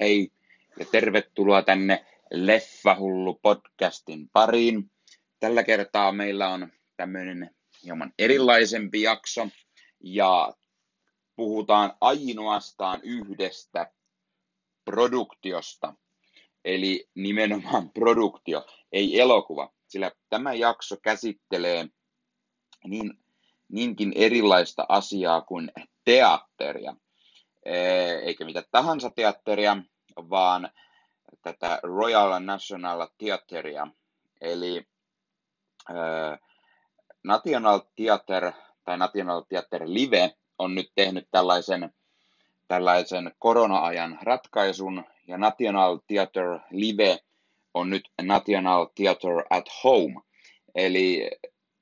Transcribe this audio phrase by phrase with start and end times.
[0.00, 0.32] Hei
[0.78, 4.90] ja tervetuloa tänne Leffahullu podcastin pariin.
[5.40, 9.48] Tällä kertaa meillä on tämmöinen hieman erilaisempi jakso
[10.00, 10.54] ja
[11.36, 13.92] puhutaan ainoastaan yhdestä
[14.84, 15.94] produktiosta,
[16.64, 21.88] eli nimenomaan produktio, ei elokuva, sillä tämä jakso käsittelee
[22.84, 23.18] niin,
[23.68, 25.72] niinkin erilaista asiaa kuin
[26.04, 26.96] teatteria–
[28.22, 29.76] eikä mitä tahansa teatteria,
[30.16, 30.70] vaan
[31.42, 33.86] tätä Royal National Theatreia,
[34.40, 34.86] eli
[37.24, 38.52] National Theatre
[38.84, 41.94] tai National Theatre Live on nyt tehnyt tällaisen,
[42.68, 47.18] tällaisen korona-ajan ratkaisun, ja National Theatre Live
[47.74, 50.20] on nyt National Theatre at Home,
[50.74, 51.30] eli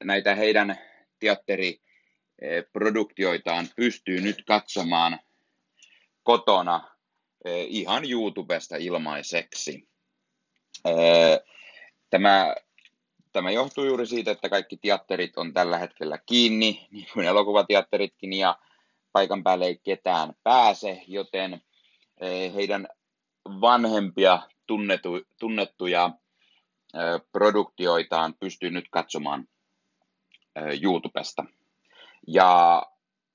[0.04, 0.78] näitä heidän
[1.18, 5.20] teatteriproduktioitaan pystyy nyt katsomaan
[6.28, 6.80] kotona
[7.44, 9.88] eh, ihan YouTubesta ilmaiseksi.
[10.84, 11.40] Eh,
[12.10, 12.54] tämä,
[13.32, 18.58] tämä johtuu juuri siitä, että kaikki teatterit on tällä hetkellä kiinni, niin kuin elokuvateatteritkin, ja
[19.12, 21.62] paikan päälle ei ketään pääse, joten
[22.20, 22.88] eh, heidän
[23.46, 26.10] vanhempia tunnetu, tunnettuja
[27.32, 29.48] produktioitaan pystyy nyt katsomaan
[30.82, 31.44] YouTubesta.
[32.26, 32.82] Ja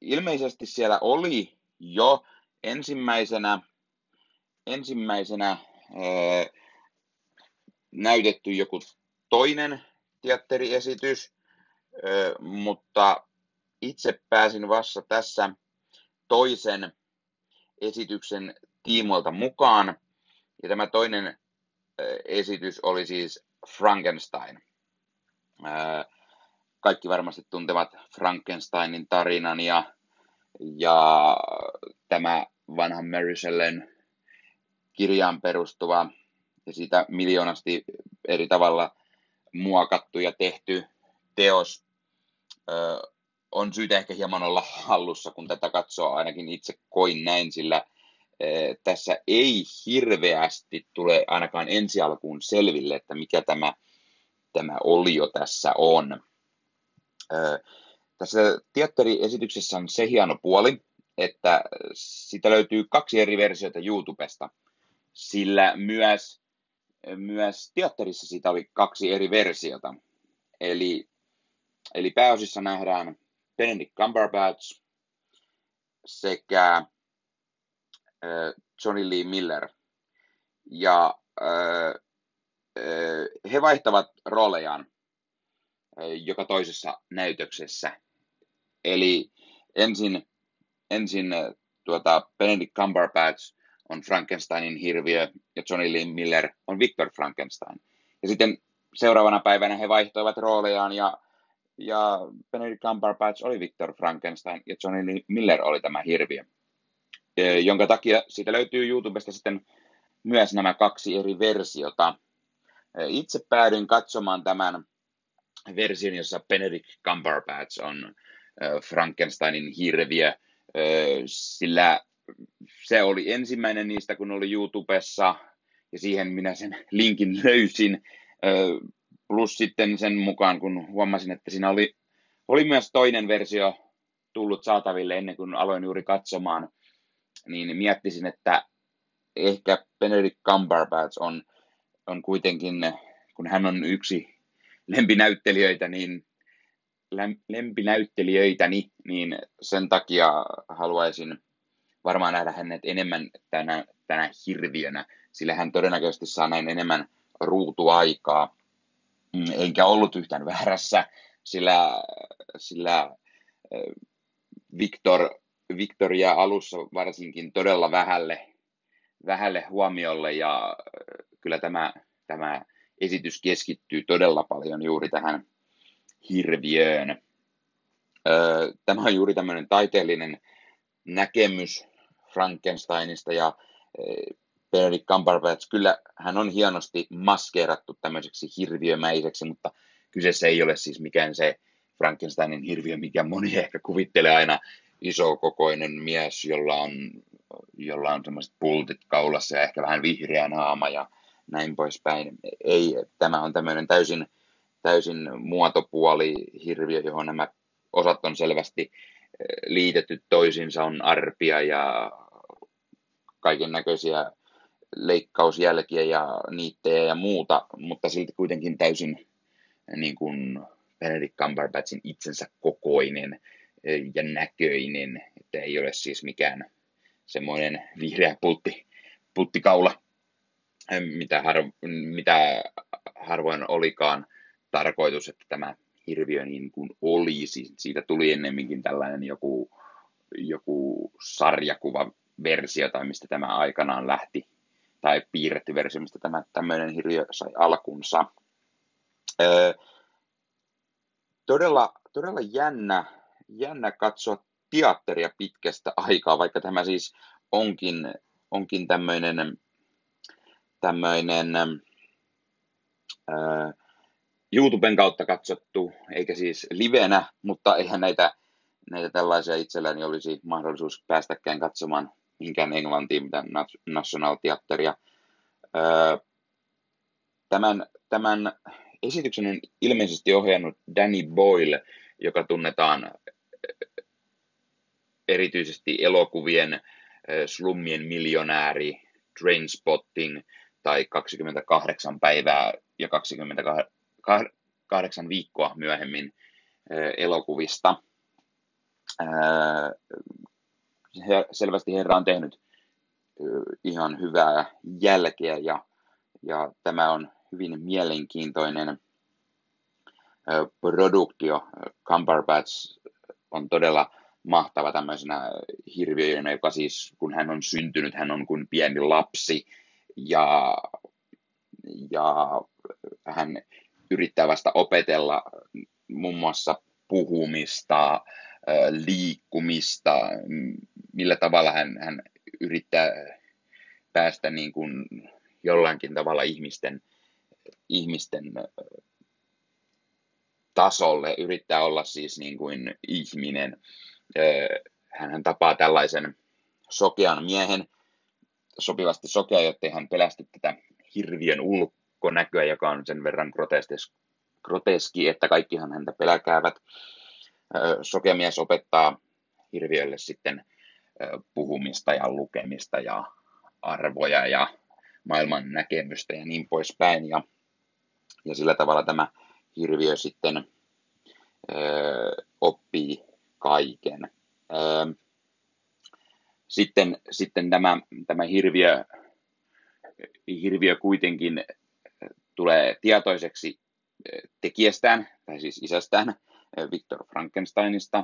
[0.01, 2.23] ilmeisesti siellä oli jo
[2.63, 3.59] ensimmäisenä,
[4.67, 5.57] ensimmäisenä ää,
[7.91, 8.79] näytetty joku
[9.29, 9.83] toinen
[10.21, 11.33] teatteriesitys,
[11.93, 13.27] ää, mutta
[13.81, 15.49] itse pääsin vasta tässä
[16.27, 16.93] toisen
[17.81, 19.99] esityksen tiimoilta mukaan.
[20.63, 21.37] Ja tämä toinen ää,
[22.25, 23.45] esitys oli siis
[23.77, 24.63] Frankenstein.
[25.63, 26.05] Ää,
[26.79, 29.93] kaikki varmasti tuntevat Frankensteinin tarinan ja,
[30.77, 31.37] ja
[32.07, 33.89] tämä vanhan Mary Shellen
[34.93, 36.09] kirjaan perustuva
[36.65, 37.83] ja sitä miljoonasti
[38.27, 38.95] eri tavalla
[39.53, 40.83] muokattu ja tehty
[41.35, 41.83] teos
[42.69, 42.73] ö,
[43.51, 47.85] on syytä ehkä hieman olla hallussa, kun tätä katsoo, ainakin itse koin näin, sillä
[48.43, 48.45] ö,
[48.83, 53.73] tässä ei hirveästi tule ainakaan ensi alkuun selville, että mikä tämä,
[54.53, 56.23] tämä olio tässä on.
[57.33, 57.63] Ö,
[58.17, 58.39] tässä
[58.73, 60.81] teatteriesityksessä on se hieno puoli,
[61.17, 61.63] että
[61.93, 64.49] sitä löytyy kaksi eri versiota YouTubesta,
[65.13, 66.41] sillä myös,
[67.15, 69.93] myös teatterissa siitä oli kaksi eri versiota.
[70.59, 71.09] Eli,
[71.93, 73.15] eli pääosissa nähdään
[73.57, 74.81] Benedict Cumberbatch
[76.05, 76.85] sekä äh,
[78.85, 79.69] Johnny Lee Miller.
[80.71, 81.47] Ja äh,
[82.77, 84.87] äh, he vaihtavat roolejaan
[86.23, 88.01] joka toisessa näytöksessä.
[88.83, 89.31] Eli
[89.75, 90.27] ensin
[90.95, 93.55] ensin äh, tuota, Benedict Cumberbatch
[93.89, 97.79] on Frankensteinin hirviö ja Johnny Lee Miller on Victor Frankenstein.
[98.21, 98.57] Ja sitten
[98.95, 101.17] seuraavana päivänä he vaihtoivat roolejaan ja,
[101.77, 102.19] ja
[102.51, 106.43] Benedict Cumberbatch oli Victor Frankenstein ja Johnny Lee Miller oli tämä hirviö.
[107.63, 109.65] Jonka takia siitä löytyy YouTubesta sitten
[110.23, 112.15] myös nämä kaksi eri versiota.
[113.07, 114.83] Itse päädyin katsomaan tämän
[115.75, 118.15] version, jossa Benedict Cumberbatch on
[118.83, 120.33] Frankensteinin hirviö
[121.25, 122.01] sillä
[122.83, 125.35] se oli ensimmäinen niistä, kun oli YouTubessa,
[125.91, 128.03] ja siihen minä sen linkin löysin,
[129.27, 131.95] plus sitten sen mukaan, kun huomasin, että siinä oli,
[132.47, 133.73] oli myös toinen versio
[134.33, 136.69] tullut saataville ennen kuin aloin juuri katsomaan,
[137.47, 138.65] niin miettisin, että
[139.35, 141.43] ehkä Benedict Cumberbatch on,
[142.07, 142.75] on kuitenkin,
[143.35, 144.35] kun hän on yksi
[144.87, 146.25] lempinäyttelijöitä, niin
[147.49, 151.37] lempinäyttelijöitäni, niin sen takia haluaisin
[152.03, 157.07] varmaan nähdä hänet enemmän tänä, tänä hirviönä, sillä hän todennäköisesti saa näin enemmän
[157.39, 158.55] ruutuaikaa.
[159.33, 161.05] Mm, enkä ollut yhtään väärässä,
[161.43, 162.03] sillä,
[162.57, 163.15] sillä
[164.77, 165.29] Victor,
[165.77, 168.47] Victor jää alussa varsinkin todella vähälle,
[169.25, 170.77] vähälle huomiolle ja
[171.41, 171.93] kyllä tämä,
[172.27, 172.61] tämä
[173.01, 175.45] esitys keskittyy todella paljon juuri tähän
[176.29, 177.21] hirviöön.
[178.85, 180.41] Tämä on juuri tämmöinen taiteellinen
[181.05, 181.85] näkemys
[182.33, 183.53] Frankensteinista ja
[184.71, 189.71] Benedict Cumberbatch, kyllä hän on hienosti maskeerattu tämmöiseksi hirviömäiseksi, mutta
[190.11, 191.59] kyseessä ei ole siis mikään se
[191.97, 194.59] Frankensteinin hirviö, mikä moni ehkä kuvittelee aina
[195.01, 196.91] isokokoinen mies, jolla on,
[197.77, 201.09] jolla on semmoiset pultit kaulassa ja ehkä vähän vihreä naama ja
[201.51, 202.37] näin poispäin.
[202.63, 204.25] Ei, tämä on tämmöinen täysin
[204.83, 206.35] täysin muotopuoli
[206.65, 207.47] hirviö, johon nämä
[207.93, 208.91] osat on selvästi eh,
[209.65, 212.11] liitetty toisiinsa, on arpia ja
[213.39, 214.31] kaiken näköisiä
[214.95, 219.27] leikkausjälkiä ja niittejä ja muuta, mutta silti kuitenkin täysin
[219.95, 220.59] niin kuin
[220.99, 223.39] Benedict Cumberbatchin itsensä kokoinen
[224.15, 226.71] ja näköinen, että ei ole siis mikään
[227.25, 228.85] semmoinen vihreä pultti,
[229.33, 230.01] pulttikaula,
[231.17, 231.55] mitä, har,
[232.15, 232.63] mitä
[233.15, 234.25] harvoin olikaan
[234.73, 235.75] tarkoitus, että tämä
[236.07, 237.73] hirviö niin kuin olisi.
[237.77, 239.69] Siitä tuli ennemminkin tällainen joku,
[240.37, 242.11] joku sarjakuva
[242.43, 244.47] versio, tai mistä tämä aikanaan lähti,
[245.01, 248.25] tai piirretty versio, mistä tämä tämmöinen hirviö sai alkunsa.
[249.41, 249.73] Öö,
[251.45, 253.05] todella, todella jännä,
[253.49, 257.13] jännä katsoa teatteria pitkästä aikaa, vaikka tämä siis
[257.51, 258.13] onkin,
[258.51, 259.57] onkin tämmöinen,
[260.81, 261.55] tämmöinen
[263.27, 263.73] ää,
[264.55, 268.33] YouTuben kautta katsottu, eikä siis livenä, mutta eihän näitä,
[268.91, 273.43] näitä tällaisia itselläni olisi mahdollisuus päästäkään katsomaan mihinkään Englantiin, mitä
[273.85, 274.97] National Theatteria.
[277.49, 278.51] Tämän, tämän
[279.03, 281.83] esityksen on ilmeisesti ohjannut Danny Boyle,
[282.19, 283.11] joka tunnetaan
[285.27, 286.81] erityisesti elokuvien
[287.45, 289.01] Slummien miljonääri,
[289.39, 290.41] Trainspotting
[290.83, 293.85] tai 28 päivää ja 28
[295.29, 296.33] viikkoa myöhemmin
[297.17, 298.03] elokuvista.
[301.51, 302.59] Selvästi herra on tehnyt
[303.83, 304.65] ihan hyvää
[305.01, 305.85] jälkeä ja,
[306.41, 308.97] ja tämä on hyvin mielenkiintoinen
[310.81, 311.67] produktio.
[312.07, 312.99] Cumberbatch
[313.51, 314.11] on todella
[314.43, 315.51] mahtava tämmöisenä
[315.95, 319.65] hirviönä, joka siis, kun hän on syntynyt, hän on kuin pieni lapsi
[320.15, 320.77] ja,
[322.11, 322.61] ja
[323.27, 323.61] hän
[324.13, 325.43] yrittää vasta opetella
[326.07, 328.21] muun muassa puhumista,
[328.89, 330.19] liikkumista,
[331.13, 332.21] millä tavalla hän, hän
[332.61, 333.11] yrittää
[334.13, 335.05] päästä niin kuin
[335.63, 337.01] jollakin tavalla ihmisten,
[337.89, 338.43] ihmisten
[340.73, 343.81] tasolle, yrittää olla siis niin kuin ihminen.
[345.11, 346.35] Hän tapaa tällaisen
[346.89, 347.87] sokean miehen,
[348.79, 350.77] sopivasti sokea, jotta hän pelästy tätä
[351.15, 351.59] hirviön
[352.23, 353.53] ulkonäköä, joka on sen verran
[354.63, 356.75] groteski, että kaikkihan häntä pelkäävät.
[358.01, 359.19] Sokea mies opettaa
[359.73, 360.65] hirviölle sitten
[361.53, 363.23] puhumista ja lukemista ja
[363.81, 364.67] arvoja ja
[365.23, 367.29] maailman näkemystä ja niin poispäin.
[367.29, 367.43] Ja,
[368.45, 369.27] ja sillä tavalla tämä
[369.77, 370.57] hirviö sitten
[371.71, 371.75] ö,
[372.61, 373.23] oppii
[373.59, 374.31] kaiken.
[374.73, 375.13] Ö,
[376.67, 377.97] sitten, sitten tämä,
[378.27, 379.05] tämä hirviö,
[380.47, 381.63] hirviö kuitenkin
[382.55, 383.79] tulee tietoiseksi
[384.61, 386.35] tekijästään, tai siis isästään,
[386.91, 388.23] Viktor Frankensteinista.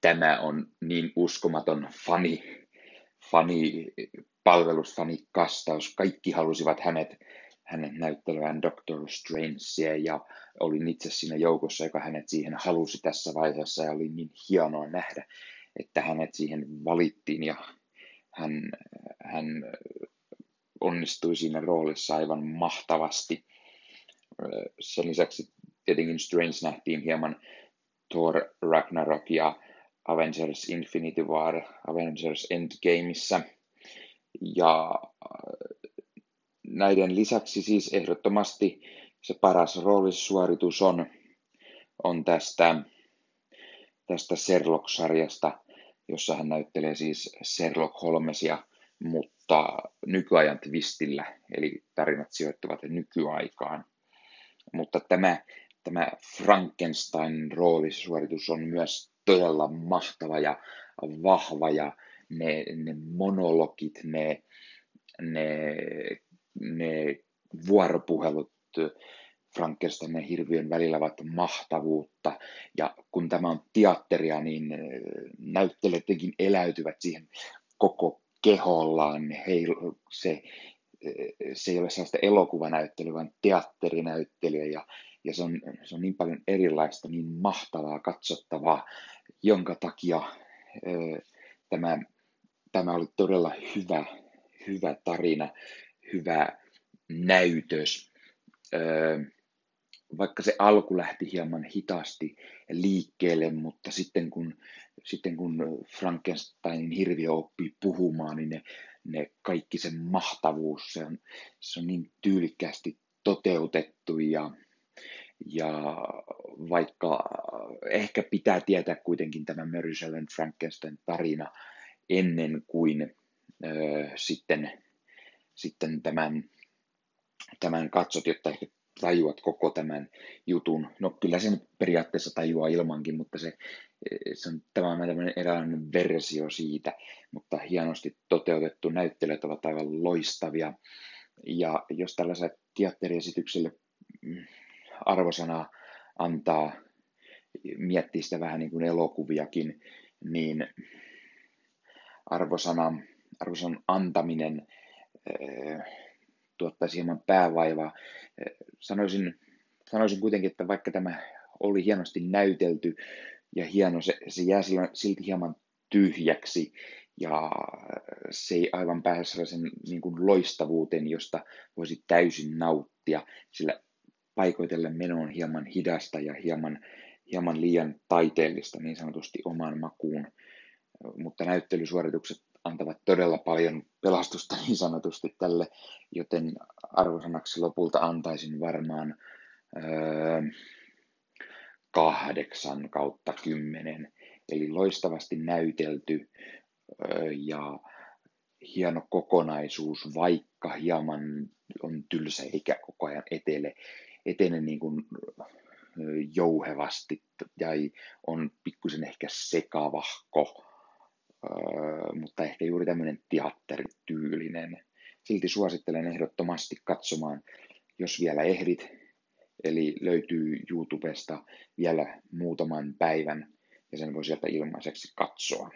[0.00, 2.42] tämä on niin uskomaton fani,
[3.30, 3.86] fani
[4.44, 4.96] palvelus,
[5.32, 5.94] kastaus.
[5.94, 7.08] Kaikki halusivat hänet,
[7.64, 10.20] hänet näyttelevän Doctor Strangea ja
[10.60, 15.24] olin itse siinä joukossa, joka hänet siihen halusi tässä vaiheessa ja oli niin hienoa nähdä,
[15.78, 17.56] että hänet siihen valittiin ja
[18.34, 18.70] hän,
[19.24, 19.46] hän
[20.80, 23.44] onnistui siinä roolissa aivan mahtavasti.
[24.80, 25.52] Sen lisäksi
[25.84, 27.40] tietenkin Strange nähtiin hieman
[28.08, 29.60] Thor Ragnarok ja
[30.08, 33.40] Avengers Infinity War, Avengers Endgameissa.
[34.56, 34.94] Ja
[36.66, 38.80] näiden lisäksi siis ehdottomasti
[39.22, 41.06] se paras roolisuoritus on,
[42.04, 42.82] on tästä,
[44.06, 45.58] tästä Sherlock-sarjasta,
[46.08, 48.62] jossa hän näyttelee siis Sherlock Holmesia,
[49.02, 53.84] mutta nykyajan twistillä, eli tarinat sijoittuvat nykyaikaan.
[54.72, 55.42] Mutta tämä,
[55.84, 60.58] tämä Frankenstein roolisuoritus on myös todella mahtava ja
[61.02, 61.96] vahva ja
[62.28, 64.42] ne, ne monologit, ne,
[65.22, 65.76] ne,
[66.60, 67.16] ne
[67.68, 68.52] vuoropuhelut
[69.58, 72.38] Frankensteinin hirviön välillä ovat mahtavuutta.
[72.78, 74.68] Ja kun tämä on teatteria, niin
[75.38, 77.28] näyttelijätkin eläytyvät siihen
[77.78, 79.30] koko kehollaan.
[79.30, 79.74] Heil,
[80.10, 80.42] se,
[81.52, 84.86] se ei ole sellaista elokuvanäyttelyä, vaan teatterinäyttelyä ja,
[85.24, 88.84] ja se, on, se on niin paljon erilaista, niin mahtavaa, katsottavaa,
[89.42, 90.22] jonka takia
[91.68, 91.98] tämä,
[92.72, 94.04] tämä oli todella hyvä,
[94.66, 95.48] hyvä tarina,
[96.12, 96.48] hyvä
[97.08, 98.12] näytös.
[98.74, 98.78] Ö,
[100.18, 102.36] vaikka se alku lähti hieman hitaasti
[102.70, 104.54] liikkeelle, mutta sitten kun,
[105.04, 108.62] sitten kun Frankensteinin hirviö oppii puhumaan, niin ne,
[109.04, 111.18] ne kaikki sen mahtavuus, se on,
[111.60, 114.50] se on niin tyylikkäästi toteutettu ja,
[115.46, 115.96] ja
[116.68, 117.24] vaikka
[117.90, 121.52] ehkä pitää tietää kuitenkin tämä Mary Shelley Frankenstein tarina
[122.10, 123.14] ennen kuin
[123.64, 123.68] ö,
[124.16, 124.82] sitten,
[125.54, 126.50] sitten tämän,
[127.60, 128.66] tämän katsot, jotta ehkä
[129.00, 130.08] tajuat koko tämän
[130.46, 130.86] jutun.
[131.00, 133.52] No kyllä sen periaatteessa tajuaa ilmankin, mutta se,
[134.34, 136.92] se on tämmöinen eräänlainen versio siitä,
[137.32, 138.88] mutta hienosti toteutettu.
[138.88, 140.72] Näyttelijät ovat aivan loistavia.
[141.46, 143.72] Ja jos tällaiselle teatteriesitykselle
[144.22, 144.44] mm,
[145.06, 145.70] arvosanaa
[146.18, 146.72] antaa,
[147.76, 149.80] miettii sitä vähän niin kuin elokuviakin,
[150.24, 150.66] niin
[152.26, 152.98] arvosana,
[153.40, 154.66] arvosanan antaminen
[156.58, 157.92] tuottaisi hieman päävaivaa.
[158.80, 159.34] Sanoisin,
[159.90, 161.22] sanoisin kuitenkin, että vaikka tämä
[161.60, 162.96] oli hienosti näytelty
[163.56, 165.54] ja hieno, se, se jää silti hieman
[165.90, 166.72] tyhjäksi
[167.20, 167.50] ja
[168.30, 171.44] se ei aivan pääse sellaisen niin kuin loistavuuteen, josta
[171.76, 173.80] voisi täysin nauttia, sillä
[174.34, 176.84] paikoitellen meno on hieman hidasta ja hieman,
[177.32, 180.26] hieman liian taiteellista niin sanotusti omaan makuun,
[181.16, 185.68] mutta näyttelysuoritukset antavat todella paljon pelastusta niin sanotusti tälle,
[186.10, 186.52] joten
[186.92, 189.14] arvosanaksi lopulta antaisin varmaan
[189.76, 190.42] öö,
[191.90, 194.12] kahdeksan kautta kymmenen.
[194.52, 196.30] Eli loistavasti näytelty
[197.04, 197.78] öö, ja
[198.74, 201.50] hieno kokonaisuus, vaikka hieman
[201.82, 203.74] on tylsä eikä koko ajan etele,
[204.26, 205.06] etene niin kuin
[206.34, 207.22] jouhevasti
[207.60, 207.68] ja
[208.26, 210.67] on pikkusen ehkä sekavahko
[212.14, 214.84] mutta ehkä juuri tämmöinen teatterityylinen.
[215.24, 217.42] Silti suosittelen ehdottomasti katsomaan,
[217.98, 218.88] jos vielä ehdit,
[219.64, 221.44] eli löytyy YouTubesta
[221.78, 223.52] vielä muutaman päivän
[223.92, 225.70] ja sen voi sieltä ilmaiseksi katsoa.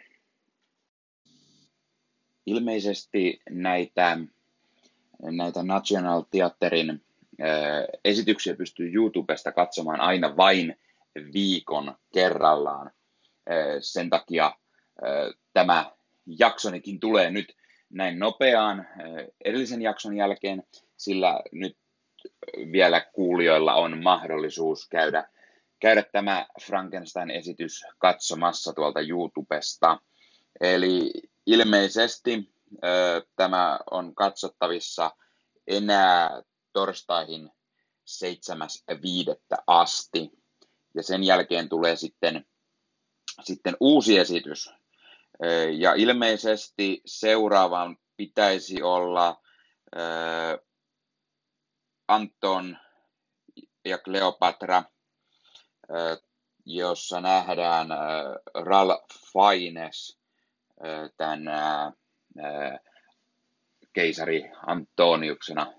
[2.45, 4.17] Ilmeisesti näitä,
[5.31, 7.01] näitä National Theaterin
[8.05, 10.75] esityksiä pystyy YouTubesta katsomaan aina vain
[11.33, 12.91] viikon kerrallaan.
[13.79, 14.51] Sen takia
[15.53, 15.91] tämä
[16.25, 17.55] jaksonikin tulee nyt
[17.89, 18.87] näin nopeaan
[19.45, 20.63] edellisen jakson jälkeen,
[20.97, 21.77] sillä nyt
[22.71, 25.29] vielä kuulijoilla on mahdollisuus käydä,
[25.79, 29.99] käydä tämä Frankenstein-esitys katsomassa tuolta YouTubesta.
[30.61, 31.11] Eli
[31.45, 32.53] ilmeisesti
[33.35, 35.11] tämä on katsottavissa
[35.67, 36.41] enää
[36.73, 37.51] torstaihin
[38.09, 39.57] 7.5.
[39.67, 40.31] asti.
[40.95, 42.45] Ja sen jälkeen tulee sitten,
[43.43, 44.73] sitten uusi esitys
[45.77, 49.41] ja ilmeisesti seuraavan pitäisi olla
[52.07, 52.77] Anton
[53.85, 54.83] ja Kleopatra
[56.65, 57.87] jossa nähdään
[58.53, 60.17] Ralph Fiennes
[61.17, 61.43] tämän
[63.93, 65.73] keisari Antoniuksena.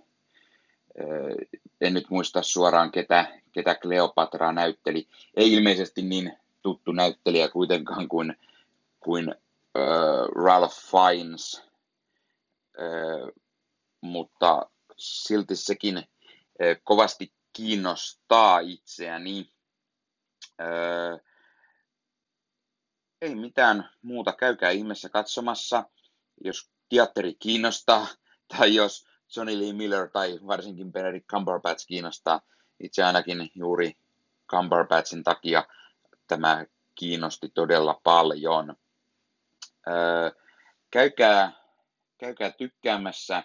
[1.80, 5.08] En nyt muista suoraan, ketä, ketä Kleopatra näytteli.
[5.36, 8.36] Ei ilmeisesti niin tuttu näyttelijä kuitenkaan kuin,
[9.00, 9.34] kuin
[10.44, 11.62] Ralph Fiennes,
[12.78, 13.32] äh,
[14.00, 16.04] mutta silti sekin äh,
[16.84, 19.52] kovasti kiinnostaa itseäni.
[20.60, 21.20] Äh,
[23.20, 25.84] ei mitään muuta, käykää ihmeessä katsomassa,
[26.44, 28.06] jos teatteri kiinnostaa,
[28.56, 29.06] tai jos
[29.36, 32.40] Johnny Lee Miller tai varsinkin Benedict Cumberbatch kiinnostaa.
[32.80, 33.92] Itse ainakin juuri
[34.50, 35.64] Cumberbatchin takia
[36.28, 38.76] tämä kiinnosti todella paljon.
[40.90, 41.52] Käykää,
[42.18, 43.42] käykää tykkäämässä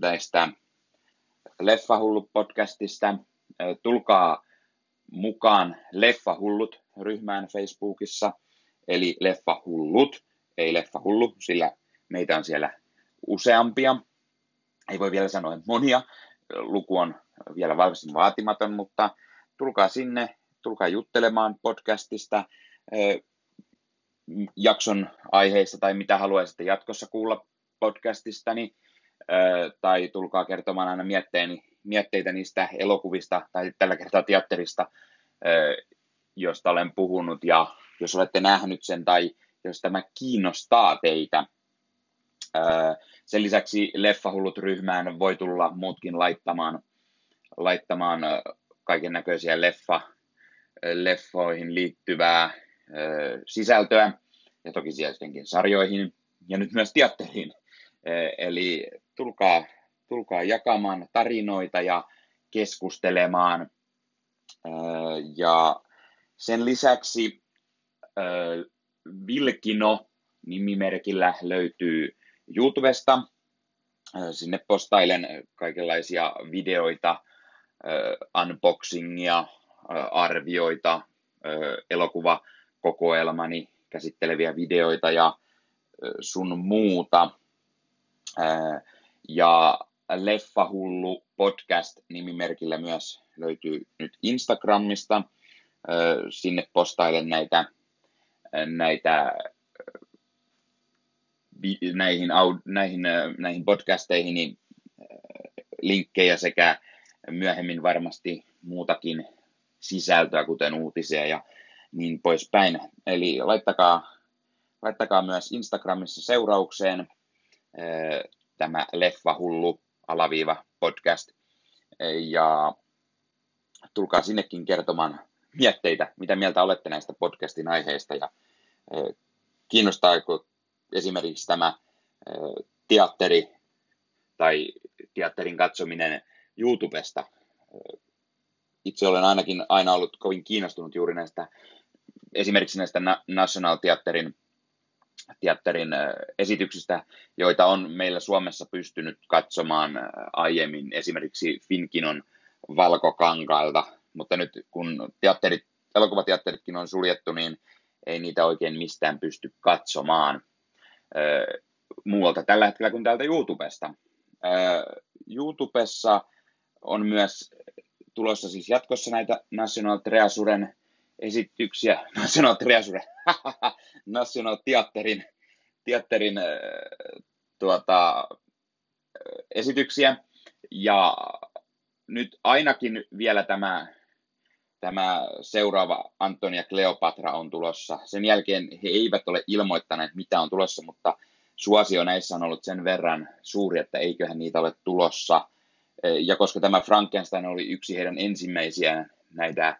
[0.00, 0.48] näistä
[1.62, 3.18] Leffahullut-podcastista.
[3.82, 4.42] Tulkaa
[5.12, 8.32] mukaan Leffahullut ryhmään Facebookissa,
[8.88, 10.24] eli Leffahullut,
[10.58, 11.72] ei Leffahullu, sillä
[12.08, 12.80] meitä on siellä
[13.26, 13.96] useampia.
[14.90, 16.02] Ei voi vielä sanoa, että monia.
[16.54, 17.14] Luku on
[17.54, 19.10] vielä varsin vaatimaton, mutta
[19.58, 22.44] tulkaa sinne, tulkaa juttelemaan podcastista,
[24.56, 27.46] jakson aiheista tai mitä haluaisitte jatkossa kuulla
[27.80, 28.74] podcastistani,
[29.80, 34.90] tai tulkaa kertomaan aina mietteeni, mietteitä niistä elokuvista tai tällä kertaa teatterista,
[36.36, 39.30] josta olen puhunut, ja jos olette nähnyt sen tai
[39.64, 41.46] jos tämä kiinnostaa teitä.
[43.24, 46.82] Sen lisäksi Leffahullut-ryhmään voi tulla muutkin laittamaan,
[47.56, 48.20] laittamaan
[48.84, 50.00] kaiken näköisiä leffa,
[50.92, 52.50] leffoihin liittyvää
[53.46, 54.12] sisältöä,
[54.64, 56.14] ja toki sittenkin sarjoihin,
[56.48, 57.52] ja nyt myös teatteriin.
[58.38, 59.64] Eli tulkaa,
[60.08, 62.04] tulkaa jakamaan tarinoita ja
[62.50, 63.70] keskustelemaan.
[65.36, 65.80] Ja
[66.36, 67.42] sen lisäksi
[69.26, 70.06] Vilkino
[70.46, 72.16] nimimerkillä löytyy
[72.56, 73.18] YouTubesta.
[74.32, 77.24] Sinne postailen kaikenlaisia videoita,
[78.42, 79.44] unboxingia,
[80.10, 81.00] arvioita,
[82.86, 85.38] elokuvakokoelmani käsitteleviä videoita ja
[86.20, 87.30] sun muuta.
[89.28, 89.78] Ja
[90.14, 95.22] Leffahullu podcast nimimerkillä myös löytyy nyt Instagramista.
[96.30, 97.64] Sinne postailen näitä
[98.66, 99.32] näitä
[101.94, 102.28] näihin,
[102.64, 103.00] näihin,
[103.38, 104.58] näihin podcasteihin niin
[105.82, 106.80] linkkejä sekä
[107.30, 109.26] myöhemmin varmasti muutakin
[109.80, 111.44] sisältöä, kuten uutisia ja
[111.96, 112.80] niin poispäin.
[113.06, 114.12] Eli laittakaa,
[114.82, 117.08] laittakaa myös Instagramissa seuraukseen
[118.58, 121.32] tämä Leffa Hullu alaviiva podcast
[122.20, 122.74] ja
[123.94, 125.20] tulkaa sinnekin kertomaan
[125.54, 128.30] mietteitä, mitä mieltä olette näistä podcastin aiheista ja
[129.68, 130.46] kiinnostaako
[130.92, 131.78] esimerkiksi tämä
[132.88, 133.48] teatteri
[134.36, 134.72] tai
[135.14, 136.22] teatterin katsominen
[136.56, 137.24] YouTubesta.
[138.84, 141.48] Itse olen ainakin aina ollut kovin kiinnostunut juuri näistä,
[142.34, 144.34] esimerkiksi näistä National Theaterin
[145.40, 145.88] teatterin
[146.38, 147.04] esityksistä,
[147.36, 149.92] joita on meillä Suomessa pystynyt katsomaan
[150.32, 152.22] aiemmin esimerkiksi Finkinon
[152.76, 157.60] valkokankailta, mutta nyt kun teatterit, elokuvateatteritkin on suljettu, niin
[158.06, 160.42] ei niitä oikein mistään pysty katsomaan
[162.04, 163.94] muualta tällä hetkellä kuin täältä YouTubesta.
[165.36, 166.20] YouTubessa
[166.82, 167.50] on myös
[168.14, 170.74] tulossa siis jatkossa näitä National Treasuren
[171.18, 173.00] esityksiä, National Treasure,
[174.06, 175.24] National Teatterin,
[175.84, 176.34] teatterin
[177.58, 178.28] tuota,
[179.54, 180.16] esityksiä.
[180.70, 181.16] Ja
[182.06, 183.86] nyt ainakin vielä tämä
[184.80, 187.98] tämä seuraava Antonia Kleopatra on tulossa.
[188.04, 191.16] Sen jälkeen he eivät ole ilmoittaneet, mitä on tulossa, mutta
[191.56, 195.48] suosio näissä on ollut sen verran suuri, että eiköhän niitä ole tulossa.
[196.20, 199.78] Ja koska tämä Frankenstein oli yksi heidän ensimmäisiä näitä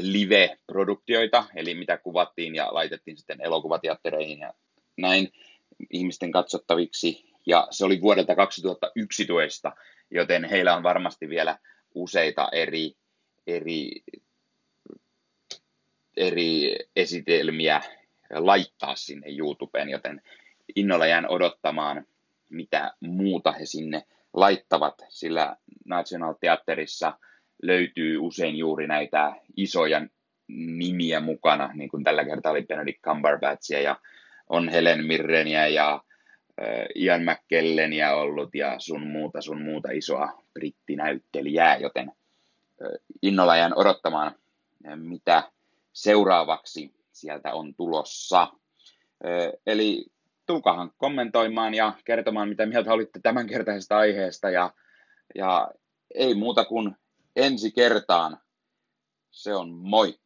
[0.00, 4.54] live-produktioita, eli mitä kuvattiin ja laitettiin sitten elokuvateattereihin ja
[4.96, 5.32] näin
[5.90, 9.72] ihmisten katsottaviksi, ja se oli vuodelta 2011,
[10.10, 11.58] joten heillä on varmasti vielä
[11.94, 12.96] useita eri
[13.46, 14.02] eri,
[16.16, 17.80] eri esitelmiä
[18.30, 20.22] laittaa sinne YouTubeen, joten
[20.76, 22.06] innolla jään odottamaan,
[22.48, 27.18] mitä muuta he sinne laittavat, sillä National Theaterissa
[27.62, 30.06] löytyy usein juuri näitä isoja
[30.48, 33.96] nimiä mukana, niin kuin tällä kertaa oli Benedict Cumberbatchia ja
[34.48, 36.02] on Helen Mirreniä ja
[36.94, 42.12] Ian McKellenia ollut ja sun muuta, sun muuta isoa brittinäyttelijää, joten
[43.22, 44.34] innolla jään odottamaan,
[44.96, 45.42] mitä
[45.92, 48.48] seuraavaksi sieltä on tulossa.
[49.66, 50.04] Eli
[50.46, 54.50] tulkahan kommentoimaan ja kertomaan, mitä mieltä olitte tämänkertaisesta aiheesta.
[54.50, 54.70] Ja,
[55.34, 55.70] ja
[56.14, 56.96] ei muuta kuin
[57.36, 58.40] ensi kertaan.
[59.30, 60.20] Se on moi!